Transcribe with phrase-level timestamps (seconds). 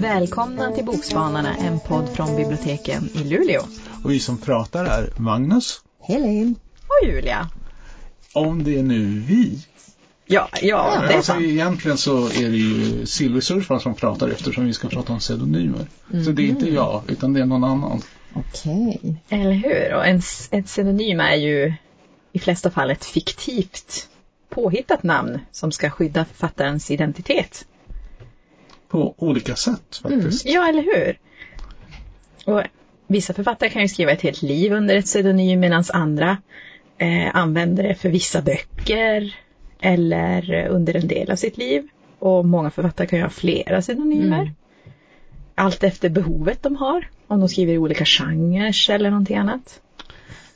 [0.00, 3.62] Välkomna till Bokspanarna, en podd från biblioteken i Luleå.
[4.04, 5.80] Och vi som pratar är Magnus.
[6.02, 6.54] Helene.
[6.78, 7.48] Och Julia.
[8.32, 9.58] Om det är nu vi.
[10.26, 11.44] Ja, ja, det är alltså, sant.
[11.44, 15.86] egentligen så är det ju Silversurfaren som pratar eftersom vi ska prata om pseudonymer.
[16.24, 18.02] Så det är inte jag, utan det är någon annan.
[18.32, 19.16] Okej.
[19.28, 19.94] Eller hur?
[19.94, 21.74] Och en, ett pseudonym är ju
[22.32, 24.08] i flesta fall ett fiktivt
[24.48, 27.66] påhittat namn som ska skydda författarens identitet.
[28.90, 30.46] På olika sätt faktiskt.
[30.46, 31.18] Ja, eller hur?
[32.44, 32.62] Och
[33.06, 36.36] vissa författare kan ju skriva ett helt liv under ett pseudonym medan andra
[36.98, 39.34] eh, använder det för vissa böcker
[39.80, 41.88] eller under en del av sitt liv.
[42.18, 44.42] Och många författare kan ju ha flera pseudonymer.
[44.42, 44.54] Mm.
[45.54, 47.08] Allt efter behovet de har.
[47.26, 49.80] Om de skriver i olika genrer eller någonting annat.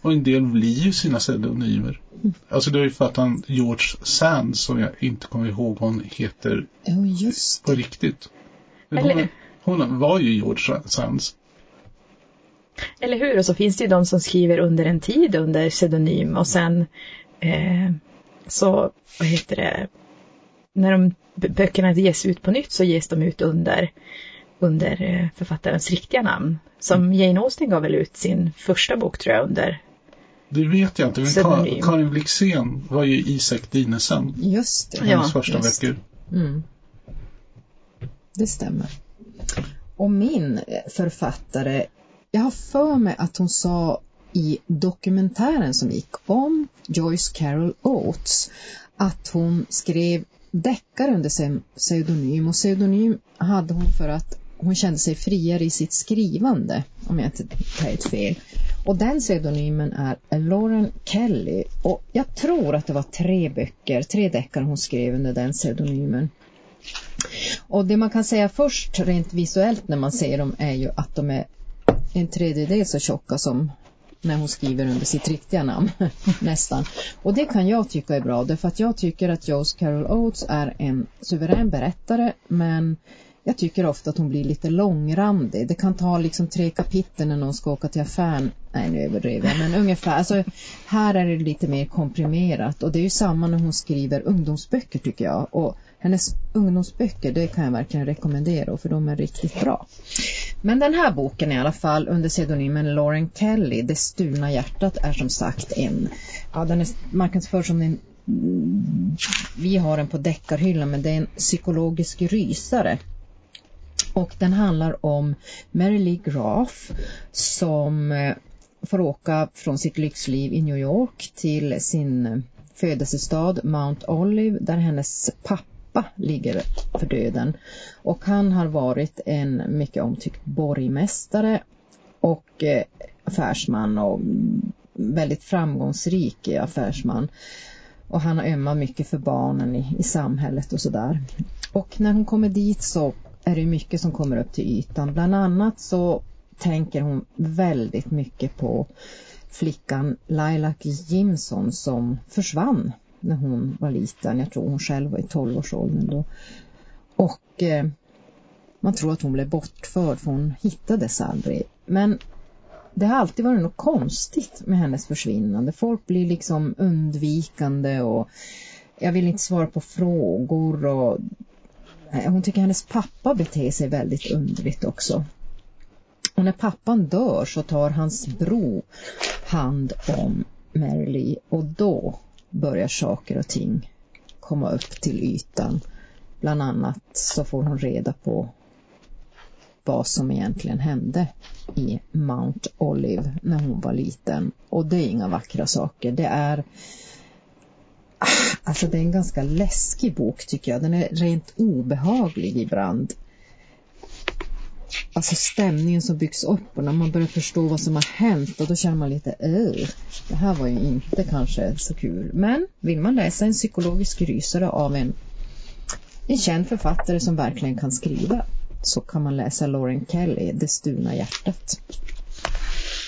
[0.05, 2.01] Och en del blir ju sina pseudonymer.
[2.49, 5.91] Alltså det är ju för att han George Sands som jag inte kommer ihåg vad
[5.91, 6.67] hon heter
[7.21, 8.29] just på riktigt.
[8.91, 9.29] Eller-
[9.63, 11.35] Hon, hon var ju George Sands.
[13.01, 13.39] Eller hur?
[13.39, 16.87] Och så finns det ju de som skriver under en tid under pseudonym och sen
[17.41, 17.91] eh,
[18.47, 19.87] så, vad heter det,
[20.75, 23.91] när de böckerna ges ut på nytt så ges de ut under,
[24.59, 26.59] under eh, författarens riktiga namn.
[26.79, 29.81] Som Jane Austen gav väl ut sin första bok tror jag under.
[30.49, 31.75] Det vet jag inte, men Pseudonym.
[31.75, 34.35] Ka- Karin Blixén var ju Isak Dinesen.
[34.37, 34.99] Just det.
[34.99, 35.97] Ja, Hennes första just böcker.
[36.33, 36.63] Mm.
[38.35, 38.87] Det stämmer.
[39.97, 41.87] Och min eh, författare,
[42.31, 44.01] jag har för mig att hon sa
[44.33, 48.51] i dokumentären som gick om Joyce Carol Oates
[48.97, 55.15] att hon skrev deckare under pseudonym och pseudonym hade hon för att hon kände sig
[55.15, 57.45] friare i sitt skrivande, om jag inte
[57.81, 58.35] tar ett fel.
[58.85, 64.29] Och den pseudonymen är Lauren Kelly och jag tror att det var tre böcker, tre
[64.29, 66.31] deckare hon skrev under den pseudonymen.
[67.69, 71.15] Och det man kan säga först rent visuellt när man ser dem är ju att
[71.15, 71.45] de är
[72.15, 73.73] en tredjedel så tjocka som
[74.21, 75.91] när hon skriver under sitt riktiga namn,
[76.41, 76.85] nästan.
[77.23, 80.45] Och det kan jag tycka är bra, därför att jag tycker att Joe's Carol Oates
[80.49, 82.97] är en suverän berättare, men
[83.47, 85.69] jag tycker ofta att hon blir lite långrandig.
[85.69, 88.51] Det kan ta liksom tre kapitel när någon ska åka till affären.
[88.73, 90.19] Nej, nu överdriver jag, men ungefär.
[90.19, 90.45] Alltså,
[90.87, 94.99] här är det lite mer komprimerat och det är ju samma när hon skriver ungdomsböcker
[94.99, 95.49] tycker jag.
[95.51, 99.87] Och hennes ungdomsböcker, det kan jag verkligen rekommendera för de är riktigt bra.
[100.61, 105.13] Men den här boken i alla fall under pseudonymen Lauren Kelly, Det stulna hjärtat, är
[105.13, 106.09] som sagt en,
[106.55, 107.99] ja den är marknadsförd som en,
[109.59, 112.99] vi har den på deckarhyllan men det är en psykologisk rysare.
[114.15, 115.35] Och den handlar om
[115.71, 116.93] Mary Lee Graf
[117.33, 118.35] som eh,
[118.83, 122.39] får åka från sitt lyxliv i New York till sin eh,
[122.75, 126.63] födelsestad Mount Olive där hennes pappa ligger
[126.99, 127.57] för döden.
[128.03, 131.63] Och han har varit en mycket omtyckt borgmästare
[132.21, 132.83] och eh,
[133.25, 134.21] affärsman och
[134.93, 137.29] väldigt framgångsrik affärsman.
[138.09, 141.23] Och han har ömmat mycket för barnen i, i samhället och sådär.
[141.73, 143.13] Och när hon kommer dit så
[143.45, 145.15] är det mycket som kommer upp till ytan.
[145.15, 146.23] Bland annat så
[146.59, 148.87] tänker hon väldigt mycket på
[149.51, 154.39] flickan Laila Jimson som försvann när hon var liten.
[154.39, 156.25] Jag tror hon själv var i 12-årsåldern då.
[157.17, 157.87] Och eh,
[158.81, 161.63] man tror att hon blev bortförd för hon hittades aldrig.
[161.87, 162.19] Men
[162.95, 165.73] det har alltid varit något konstigt med hennes försvinnande.
[165.73, 168.29] Folk blir liksom undvikande och
[168.99, 171.19] jag vill inte svara på frågor och
[172.13, 175.25] Eh, hon tycker hennes pappa beter sig väldigt underligt också.
[176.35, 178.83] Och när pappan dör så tar hans bror
[179.47, 182.19] hand om Mary Lee och då
[182.51, 183.91] börjar saker och ting
[184.41, 185.81] komma upp till ytan.
[186.41, 188.49] Bland annat så får hon reda på
[189.85, 191.27] vad som egentligen hände
[191.75, 194.53] i Mount Olive när hon var liten.
[194.69, 196.13] Och det är inga vackra saker.
[196.13, 196.65] Det är
[198.63, 200.83] Alltså det är en ganska läskig bok tycker jag.
[200.83, 203.13] Den är rent obehaglig ibland.
[205.13, 208.67] Alltså stämningen som byggs upp och när man börjar förstå vad som har hänt och
[208.67, 209.89] då känner man lite öh,
[210.29, 212.31] det här var ju inte kanske så kul.
[212.35, 215.13] Men vill man läsa en psykologisk rysare av en,
[216.27, 218.47] en känd författare som verkligen kan skriva
[218.83, 221.81] så kan man läsa Lauren Kelly, Det stulna hjärtat.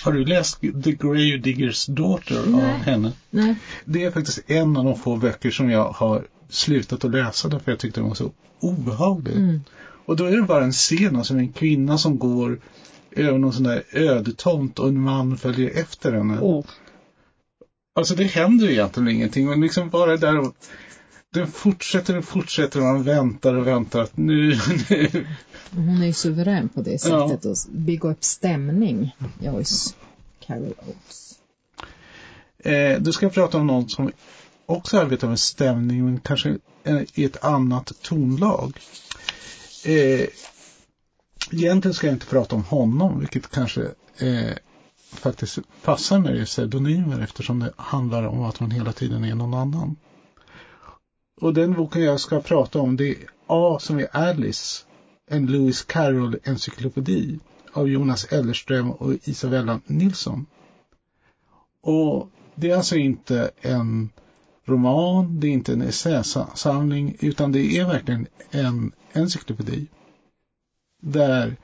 [0.07, 2.79] Har du läst The Grave Diggers Daughter av Nej.
[2.79, 3.11] henne?
[3.29, 3.55] Nej.
[3.85, 7.71] Det är faktiskt en av de få böcker som jag har slutat att läsa därför
[7.71, 9.35] jag tyckte den var så obehaglig.
[9.35, 9.61] Mm.
[10.05, 12.59] Och då är det bara en scen, alltså en kvinna som går
[13.11, 16.37] över någon sån där ödetomt och en man följer efter henne.
[16.41, 16.65] Oh.
[17.95, 20.55] Alltså det händer ju egentligen ingenting, men liksom bara där och
[21.33, 24.59] den fortsätter och fortsätter och man väntar och väntar att nu,
[24.89, 25.27] nu.
[25.71, 27.51] Hon är ju suverän på det sättet ja.
[27.51, 29.95] att bygga upp stämning, Joyce
[30.39, 31.39] Carol Oates.
[32.59, 34.11] Eh, du ska prata om någon som
[34.65, 36.57] också arbetar med stämning men kanske
[37.13, 38.79] i ett annat tonlag.
[39.85, 40.27] Eh,
[41.51, 43.81] egentligen ska jag inte prata om honom, vilket kanske
[44.17, 44.55] eh,
[45.13, 49.35] faktiskt passar när det är pseudonymer eftersom det handlar om att man hela tiden är
[49.35, 49.95] någon annan.
[51.41, 53.17] Och den boken jag ska prata om det är
[53.47, 54.85] A som är Alice,
[55.27, 57.39] en Lewis Carroll encyklopedi
[57.73, 60.45] av Jonas Ellerström och Isabella Nilsson.
[61.81, 64.09] Och det är alltså inte en
[64.65, 69.87] roman, det är inte en essäsamling, utan det är verkligen en encyklopedi.
[71.01, 71.55] Där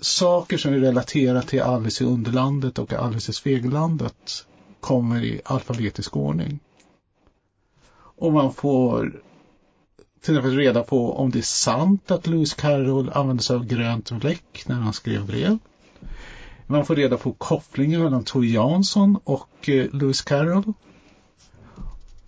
[0.00, 4.46] saker som är relaterade till Alice i Underlandet och Alice i Spegellandet
[4.80, 6.58] kommer i alfabetisk ordning.
[8.16, 9.22] Och man får
[10.20, 14.10] till exempel reda på om det är sant att Lewis Carroll använde sig av grönt
[14.10, 15.58] bläck när han skrev brev.
[16.66, 20.72] Man får reda på kopplingen mellan Tove Jansson och eh, Lewis Carroll.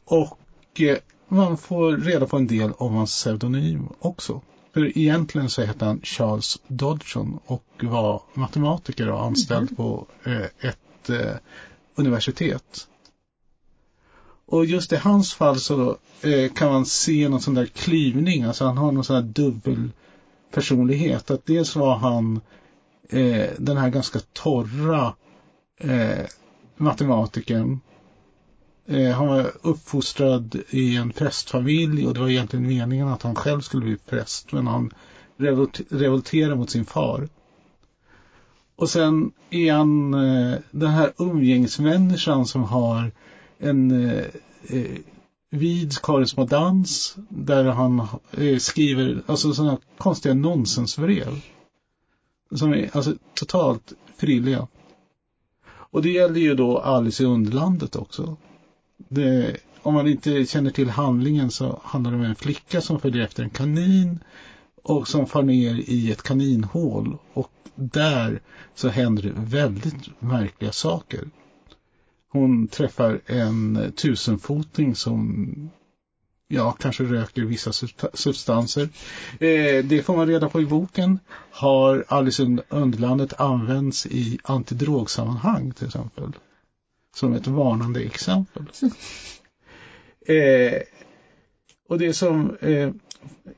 [0.04, 0.96] Och eh,
[1.28, 4.40] man får reda på en del om hans pseudonym också.
[4.74, 9.76] För egentligen så hette han Charles Dodgson och var matematiker och anställd mm.
[9.76, 11.10] på eh, ett
[11.94, 12.88] universitet.
[14.50, 18.64] Och just i hans fall så eh, kan man se någon sån där klyvning, alltså
[18.64, 19.90] han har någon sån här dubbel
[20.50, 21.30] personlighet.
[21.30, 22.40] Att dels var han
[23.08, 25.14] eh, den här ganska torra
[25.78, 26.26] eh,
[26.76, 27.80] matematikern.
[28.86, 33.60] Eh, han var uppfostrad i en prästfamilj och det var egentligen meningen att han själv
[33.60, 34.90] skulle bli präst men han
[35.36, 37.28] revolt revolterade mot sin far.
[38.76, 43.10] Och sen är han eh, den här umgängesmänniskan som har
[43.58, 44.24] en eh,
[44.68, 44.98] eh,
[45.50, 51.40] vid korrespondens där han eh, skriver alltså sådana konstiga nonsensbrev.
[52.54, 54.68] Som är alltså totalt frilliga.
[55.68, 58.36] Och det gäller ju då Alice i Underlandet också.
[58.96, 63.24] Det, om man inte känner till handlingen så handlar det om en flicka som följer
[63.24, 64.18] efter en kanin
[64.82, 68.40] och som far ner i ett kaninhål och där
[68.74, 71.28] så händer det väldigt märkliga saker.
[72.38, 75.70] Hon träffar en tusenfoting som
[76.48, 77.72] ja, kanske röker vissa
[78.14, 78.88] substanser.
[79.40, 81.18] Eh, det får man reda på i boken.
[81.50, 86.32] Har Alice i Underlandet använts i antidrogsammanhang till exempel?
[87.14, 88.64] Som ett varnande exempel.
[90.26, 90.82] Eh,
[91.88, 92.90] och det som eh,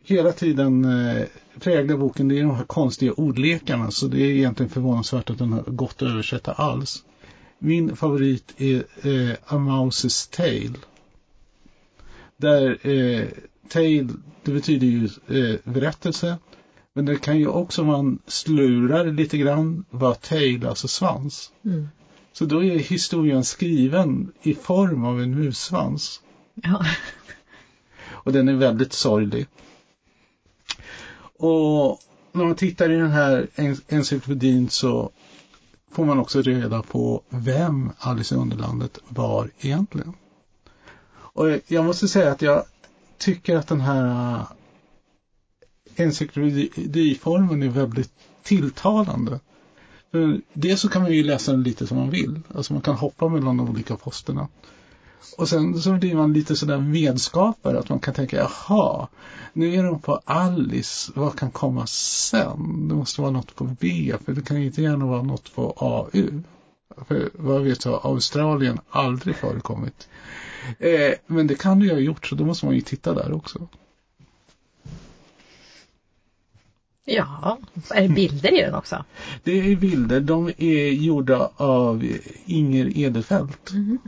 [0.03, 1.25] hela tiden eh,
[1.61, 5.53] präglar boken det är de här konstiga ordlekarna så det är egentligen förvånansvärt att den
[5.53, 7.05] har gått att översätta alls.
[7.63, 10.79] Min favorit är eh, A Mouse's Tale.
[12.37, 13.29] Där eh,
[13.69, 14.09] tale,
[14.43, 16.39] det betyder ju eh, berättelse.
[16.93, 21.53] Men det kan ju också, man slurar lite grann, vara tail, alltså svans.
[21.65, 21.89] Mm.
[22.33, 26.21] Så då är historien skriven i form av en mussvans.
[26.55, 26.87] Ja.
[28.09, 29.47] Och den är väldigt sorglig.
[31.39, 32.01] Och
[32.33, 33.47] när man tittar i den här
[33.89, 35.11] encyklopedin så
[35.91, 40.15] får man också reda på vem Alice i Underlandet var egentligen.
[41.13, 42.65] Och jag måste säga att jag
[43.19, 44.45] tycker att den här eh,
[45.97, 49.41] encyklopediformen är väldigt tilltalande.
[50.11, 52.41] För dels så kan man ju läsa den lite som man vill.
[52.55, 54.49] Alltså man kan hoppa mellan de olika posterna.
[55.37, 59.09] Och sen så blir man lite sådär medskapare att man kan tänka, jaha,
[59.53, 62.89] nu är de på Alice, vad kan komma sen?
[62.89, 66.43] Det måste vara något på B, för det kan inte gärna vara något på AU.
[67.09, 70.09] För vad vet jag, Australien aldrig förekommit.
[70.79, 73.33] Eh, men det kan det ju ha gjort, så då måste man ju titta där
[73.33, 73.69] också.
[77.05, 77.59] Ja,
[77.91, 79.05] är det bilder i den också?
[79.45, 82.09] Det är bilder, de är gjorda av
[82.45, 83.71] Inger Edelfelt.
[83.71, 83.99] Mm.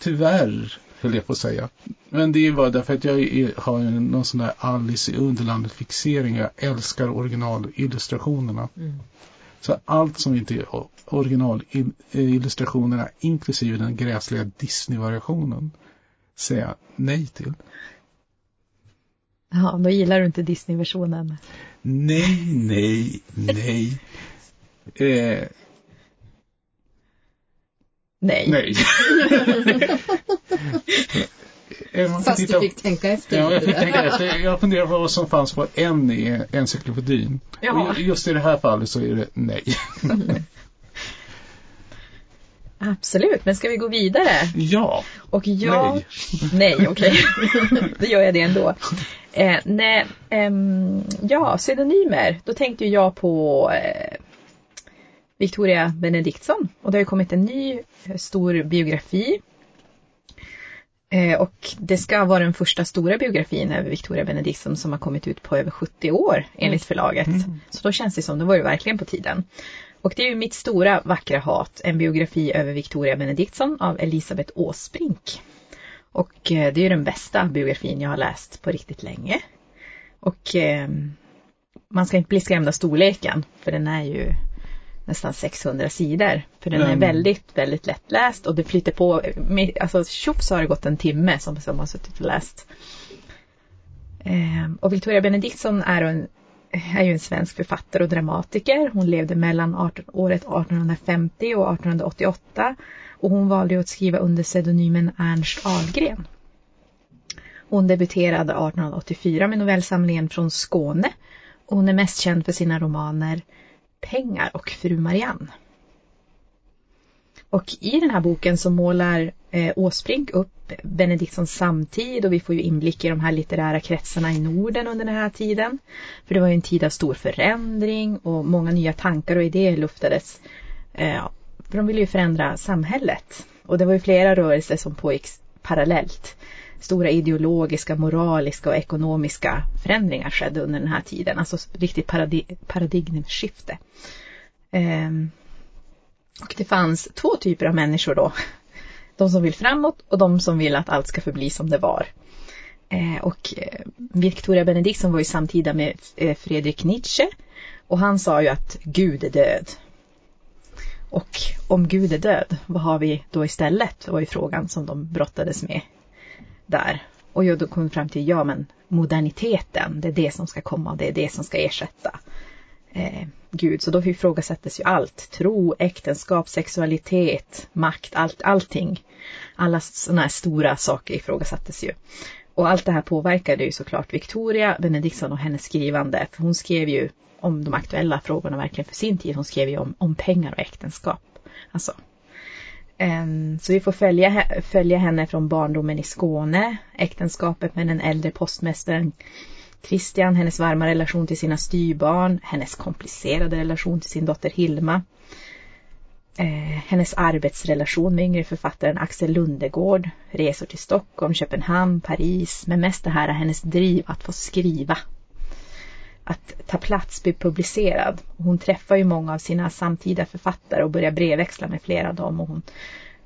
[0.00, 1.68] Tyvärr, höll jag på att säga.
[2.08, 5.72] Men det är bara därför att jag är, har någon sån där Alice i Underlandet
[5.72, 6.36] fixering.
[6.36, 8.68] Jag älskar originalillustrationerna.
[8.76, 8.98] Mm.
[9.60, 10.66] Så allt som inte är
[11.04, 15.70] originalillustrationerna inklusive den gräsliga Disney-variationen
[16.36, 17.52] säger jag nej till.
[19.50, 21.36] Ja, då gillar du inte Disney-versionen.
[21.82, 24.00] Nej, nej, nej.
[24.94, 25.48] Eh,
[28.20, 28.46] Nej.
[28.48, 28.74] Nej.
[32.24, 32.60] Fast titta...
[32.60, 33.38] du fick tänka efter.
[33.38, 34.38] Ja, jag fick tänka efter.
[34.38, 37.40] Jag funderar på vad som fanns på en i encyklopedin.
[37.72, 39.62] Och just i det här fallet så är det nej.
[42.78, 44.30] Absolut, men ska vi gå vidare?
[44.56, 45.04] Ja.
[45.30, 45.94] Och jag...
[45.94, 46.76] Nej.
[46.76, 47.24] Nej, okej.
[47.98, 48.74] Då gör jag det ändå.
[49.32, 52.40] Eh, nej, ehm, ja, pseudonymer.
[52.44, 54.16] Då tänkte jag på eh,
[55.40, 56.68] Victoria Benediktsson.
[56.82, 59.40] Och det har ju kommit en ny eh, stor biografi.
[61.10, 65.26] Eh, och det ska vara den första stora biografin över Victoria Benediktsson som har kommit
[65.26, 67.28] ut på över 70 år enligt förlaget.
[67.70, 69.44] Så då känns det som, det var ju verkligen på tiden.
[70.02, 74.52] Och det är ju mitt stora vackra hat, en biografi över Victoria Benediktsson av Elisabeth
[74.54, 75.42] Åsbrink.
[76.12, 79.40] Och eh, det är ju den bästa biografin jag har läst på riktigt länge.
[80.20, 80.88] Och eh,
[81.88, 84.34] man ska inte bli skrämd av storleken, för den är ju
[85.10, 86.42] nästan 600 sidor.
[86.60, 87.00] För den är Mm.
[87.00, 89.22] väldigt, väldigt lättläst och det flyter på.
[89.80, 92.66] Alltså tjoff så har det gått en timme som, som har suttit och läst.
[94.24, 96.26] Eh, och Victoria Benediktsson är, en,
[96.96, 98.90] är ju en svensk författare och dramatiker.
[98.92, 102.74] Hon levde mellan 18, året 1850 och 1888
[103.10, 106.26] och hon valde att skriva under pseudonymen Ernst Ahlgren.
[107.68, 111.08] Hon debuterade 1884 med novellsamlingen Från Skåne
[111.66, 113.40] och hon är mest känd för sina romaner
[114.00, 115.46] Pengar och Fru Marianne.
[117.50, 122.54] Och i den här boken så målar eh, Åsbrink upp Benediktssons samtid och vi får
[122.54, 125.78] ju inblick i de här litterära kretsarna i Norden under den här tiden.
[126.26, 129.76] För det var ju en tid av stor förändring och många nya tankar och idéer
[129.76, 130.40] luftades.
[130.92, 131.28] Eh,
[131.68, 133.46] för de ville ju förändra samhället.
[133.66, 135.26] Och det var ju flera rörelser som pågick
[135.62, 136.36] parallellt.
[136.80, 141.38] Stora ideologiska, moraliska och ekonomiska förändringar skedde under den här tiden.
[141.38, 143.78] Alltså riktigt paradig paradigmskifte.
[144.70, 145.30] Ehm,
[146.40, 148.32] och det fanns två typer av människor då.
[149.16, 152.06] De som vill framåt och de som vill att allt ska förbli som det var.
[152.88, 153.54] Ehm, eh, och
[153.96, 157.28] Victoria Benediktsson var ju samtida med eh, Fredrik Nietzsche.
[157.86, 159.70] Och han sa ju att Gud är död.
[161.10, 164.00] Och om Gud är död, vad har vi då istället?
[164.04, 165.80] Det var ju frågan som de brottades med
[166.70, 167.02] där.
[167.32, 170.96] Och jag då kom fram till, ja men moderniteten, det är det som ska komma,
[170.96, 172.20] det är det som ska ersätta
[172.92, 173.82] eh, Gud.
[173.82, 175.30] Så då ifrågasättes ju allt.
[175.30, 179.04] Tro, äktenskap, sexualitet, makt, allt, allting.
[179.56, 181.92] Alla sådana här stora saker ifrågasattes ju.
[182.54, 186.26] Och allt det här påverkade ju såklart Victoria Benediktsson och hennes skrivande.
[186.32, 187.08] För hon skrev ju
[187.40, 189.34] om de aktuella frågorna verkligen för sin tid.
[189.34, 191.20] Hon skrev ju om, om pengar och äktenskap.
[191.70, 191.92] Alltså.
[193.02, 198.30] Ehm, så vi får följa, följa henne från barndomen i Skåne, äktenskapet med den äldre
[198.30, 199.12] postmästaren
[199.82, 205.02] Christian, hennes varma relation till sina styrbarn, hennes komplicerade relation till sin dotter Hilma,
[206.38, 213.04] eh, hennes arbetsrelation med yngre författaren Axel Lundegård, resor till Stockholm, Köpenhamn, Paris, men mest
[213.04, 214.98] det här hennes driv att få skriva.
[216.30, 218.22] Att ta plats, bli publicerad.
[218.36, 222.40] Hon träffar ju många av sina samtida författare och börjar brevväxla med flera av dem.
[222.40, 222.62] Och hon,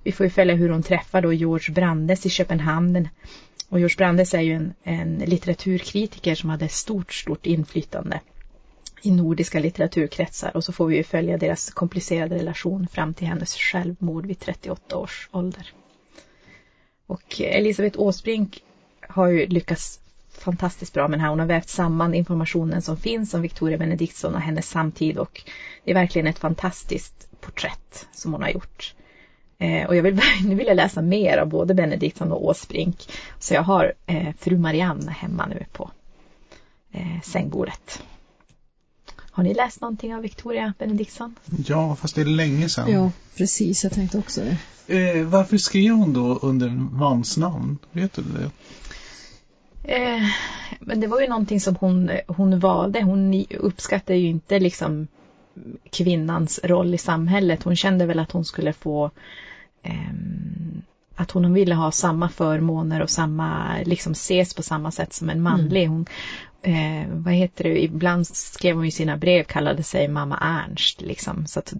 [0.02, 3.08] vi får ju följa hur hon träffar då George Brandes i Köpenhamn.
[3.68, 8.20] Och George Brandes är ju en, en litteraturkritiker som hade stort, stort inflytande
[9.02, 10.56] i nordiska litteraturkretsar.
[10.56, 14.96] Och så får vi ju följa deras komplicerade relation fram till hennes självmord vid 38
[14.96, 15.72] års ålder.
[17.06, 18.62] Och Elisabeth Åsbrink
[19.08, 20.00] har ju lyckats
[20.44, 21.30] fantastiskt bra med den här.
[21.30, 25.42] Hon har vävt samman informationen som finns om Victoria Benediktsson och hennes samtid och
[25.84, 28.94] det är verkligen ett fantastiskt porträtt som hon har gjort.
[29.58, 33.08] Eh, och jag vill, nu vill jag läsa mer av både Benediktsson och Åsbrink.
[33.38, 35.90] Så jag har eh, fru Marianne hemma nu på
[36.92, 38.02] eh, sängbordet.
[39.30, 41.34] Har ni läst någonting av Victoria Benediktsson?
[41.66, 42.92] Ja, fast det är länge sedan.
[42.92, 43.84] Ja, precis.
[43.84, 44.56] Jag tänkte också det.
[44.98, 47.78] Eh, varför skrev hon då under en mans namn?
[47.92, 48.50] Vet du det?
[49.84, 50.22] Eh,
[50.80, 53.02] men det var ju någonting som hon, hon valde.
[53.02, 55.06] Hon uppskattade ju inte liksom
[55.90, 57.62] kvinnans roll i samhället.
[57.62, 59.10] Hon kände väl att hon skulle få
[59.82, 60.82] ehm,
[61.16, 65.42] att hon ville ha samma förmåner och samma, liksom ses på samma sätt som en
[65.42, 65.86] manlig.
[65.86, 66.06] Hon,
[66.62, 71.46] eh, vad heter det, ibland skrev hon i sina brev, kallade sig mamma Ernst liksom.
[71.46, 71.74] Så att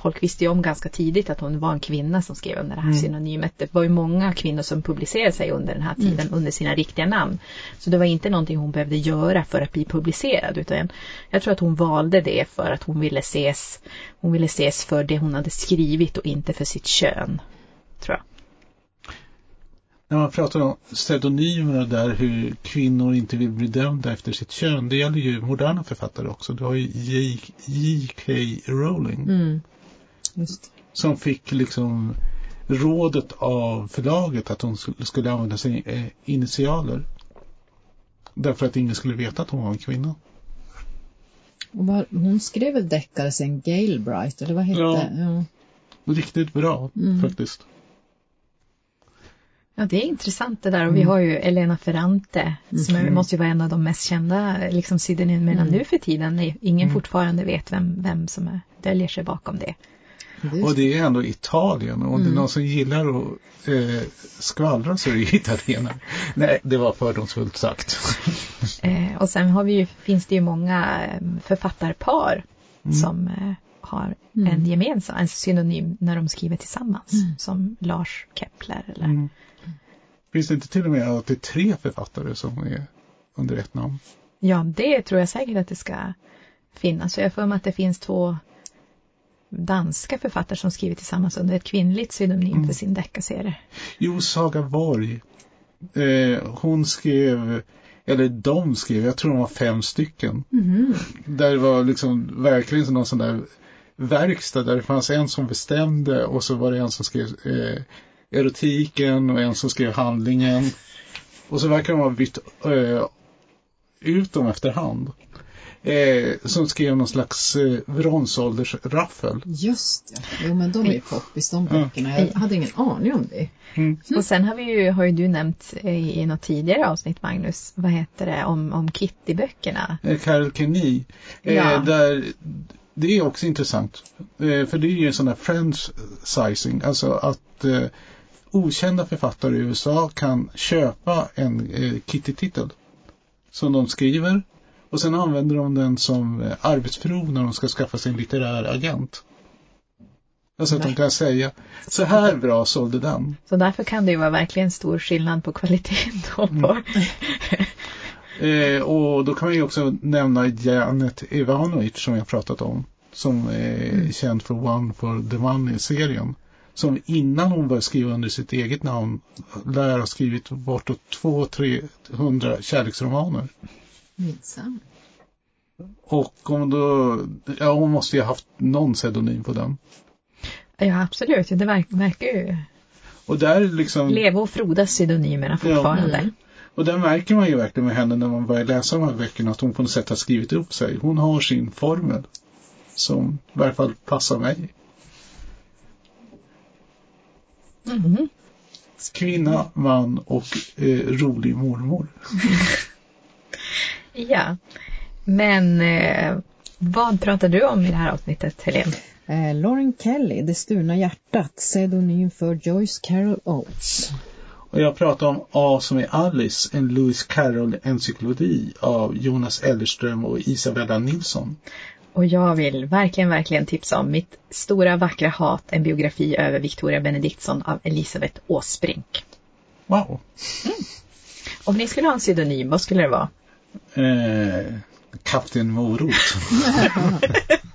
[0.00, 2.82] folk visste ju om ganska tidigt att hon var en kvinna som skrev under det
[2.82, 3.00] här Mm.
[3.00, 3.52] synonymet.
[3.56, 7.06] Det var ju många kvinnor som publicerade sig under den här tiden under sina riktiga
[7.06, 7.38] namn.
[7.78, 10.88] Så det var inte någonting hon behövde göra för att bli publicerad utan
[11.30, 13.80] jag tror att hon valde det för att hon ville ses,
[14.20, 17.40] hon ville ses för det hon hade skrivit och inte för sitt kön.
[18.00, 18.24] Tror jag.
[20.10, 24.88] När man pratar om pseudonymer där hur kvinnor inte vill bli dömda efter sitt kön.
[24.88, 26.52] Det gäller ju moderna författare också.
[26.52, 26.86] Du har ju
[27.64, 28.32] J.K.
[28.72, 29.22] Rowling.
[29.22, 29.60] Mm.
[30.38, 30.70] Just.
[30.92, 32.14] Som fick liksom
[32.66, 37.04] rådet av förlaget att hon skulle- använda sina eh, initialer.
[38.34, 40.14] Därför att ingen skulle veta att hon var en kvinna.
[41.70, 44.92] Var, hon skrev väl deckare sen Galebright, eller vad hette Ja.
[44.92, 45.10] det?
[45.20, 45.44] Ja.
[46.14, 47.22] Riktigt bra Mm.
[47.22, 47.62] faktiskt.
[49.74, 53.34] Ja, det är intressant det där och vi har ju Elena Ferrante som är, måste
[53.34, 56.52] ju vara en av de mest kända liksom pseudonymerna nu för tiden.
[56.60, 59.74] Ingen fortfarande vet vem, vem som är, döljer sig bakom det.
[60.64, 64.02] Och det är ändå Italien och om det är någon som gillar att eh,
[64.38, 65.94] skvallra så är det ju italienare.
[66.34, 67.98] Nej, det var fördomsfullt sagt.
[68.82, 72.44] Eh, och sen har vi ju, finns det ju många eh, författarpar
[73.02, 77.12] som eh, har en gemensam, en synonym när de skriver tillsammans.
[77.38, 79.28] Som Lars Kepler eller Mm.
[80.32, 82.82] Finns det inte till och med att det är tre författare som är
[83.34, 83.98] under ett namn?
[84.38, 86.12] Ja, det tror jag säkert att det ska
[86.74, 87.12] finnas.
[87.12, 88.36] Så jag har för mig att det finns två
[89.50, 93.54] danska författare som skriver tillsammans under ett kvinnligt pseudonym för sin deckarserie.
[93.98, 95.20] Jo, Saga Borg.
[95.94, 97.62] Eh, hon skrev,
[98.06, 100.44] eller de skrev, jag tror de var fem stycken.
[101.24, 103.40] Där det var liksom verkligen någon sån där
[103.96, 107.82] verkstad där det fanns en som bestämde och så var det en som skrev eh,
[108.30, 110.64] erotiken och en som skrev handlingen.
[111.48, 113.06] Och så verkar de ha bytt eh,
[114.00, 115.12] ut dem efterhand.
[115.82, 119.40] Eh, som skrev någon slags eh, bronsåldersraffel.
[119.44, 122.20] Just ja, jo men de är ju poppis de böckerna.
[122.20, 123.48] Jag hade ingen aning om det.
[124.16, 125.88] Och sen har vi ju, har ju du nämnt i,
[126.20, 129.98] i något tidigare avsnitt Magnus, vad heter det, om, om Kitty-böckerna.
[130.02, 131.04] eh, Carol Kenny.
[131.42, 131.78] Eh, Ja.
[131.78, 132.24] där,
[132.94, 134.02] det är också intressant.
[134.18, 136.82] Eh, för det är ju en sån där franchising.
[136.84, 137.82] Alltså att eh,
[138.50, 142.70] okända författare i USA kan köpa en eh, Kitty-titel.
[143.50, 144.42] Som de skriver.
[144.90, 148.64] Och sen använder de den som eh, arbetsprov när de ska skaffa sig en litterär
[148.64, 149.22] agent.
[150.58, 151.50] Alltså att de kan säga,
[151.88, 153.36] så här bra sålde den.
[153.48, 156.82] Så därför kan det ju vara verkligen stor skillnad på kvaliteten då på
[158.40, 162.84] Eh, och då kan man ju också nämna Janet Ivanovic som jag pratat om.
[163.12, 166.34] Som är känd för One for the Money-serien.
[166.74, 169.20] Som innan hon började skriva under sitt eget namn
[169.66, 173.48] lär ha skrivit bortåt 200-300 kärleksromaner.
[174.20, 174.80] Minsann.
[176.02, 177.18] Och om då,
[177.58, 179.78] ja hon måste ju ha haft någon pseudonym på den.
[180.76, 181.50] Ja, absolut.
[181.50, 182.56] Ja, det verk, verkar ju
[183.26, 186.16] Och där liksom, leva och frodas pseudonymerna fortfarande.
[186.16, 186.32] Mm.
[186.74, 189.50] och där märker man ju verkligen med henne när man börjar läsa de här böckerna
[189.50, 190.98] att hon på något sätt har skrivit upp sig.
[191.00, 192.22] Hon har sin formel.
[192.94, 194.74] Som i varje fall passar mig.
[197.82, 198.28] Mhm.
[199.12, 202.06] Kvinna, man och eh, rolig mormor.
[204.26, 204.56] Ja,
[205.24, 206.38] men eh,
[206.78, 208.96] vad pratar du om i det här avsnittet, Helene?
[209.26, 214.10] Eh, Lauren Kelly, Det stulna hjärtat, pseudonym för Joyce Carol Oates.
[214.70, 220.38] Och jag pratar om A som är Alice, en Lewis Carroll-encyklopedi av Jonas Ellerström och
[220.38, 221.56] Isabella Nilsson.
[222.12, 227.00] Och jag vill verkligen, verkligen tipsa om mitt stora vackra hat, en biografi över Victoria
[227.00, 229.24] Benediktsson av Elisabeth Åsbrink.
[229.86, 230.20] Wow!
[231.64, 233.28] Om ni skulle ha en pseudonym, vad skulle det vara?
[233.94, 234.74] Eh,
[235.22, 236.14] Kapten Morot.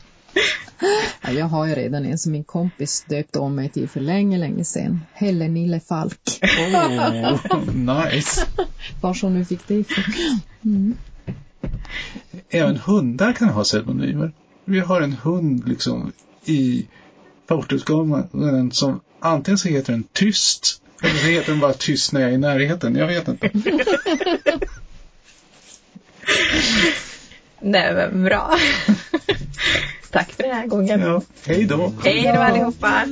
[1.22, 4.38] Ja, jag har ju redan en som min kompis döpte om mig till för länge,
[4.38, 5.00] länge sedan.
[5.14, 6.40] Helle Nille Falk.
[6.42, 8.48] Oh, nice!
[9.02, 10.98] Var hon nu fick det ifrån.
[12.50, 14.32] Även hundar kan ha pseudonymer.
[14.66, 16.12] Vi har en hund liksom
[16.46, 16.88] i
[17.48, 22.30] portutgången som antingen så heter den Tyst eller så heter den bara Tyst när jag
[22.30, 22.96] är i närheten.
[22.96, 23.50] Jag vet inte.
[27.60, 28.58] Nej, men bra.
[30.12, 31.02] Tack för den här gången.
[31.02, 31.94] Ja, hej då!
[32.04, 33.06] Hej då allihopa!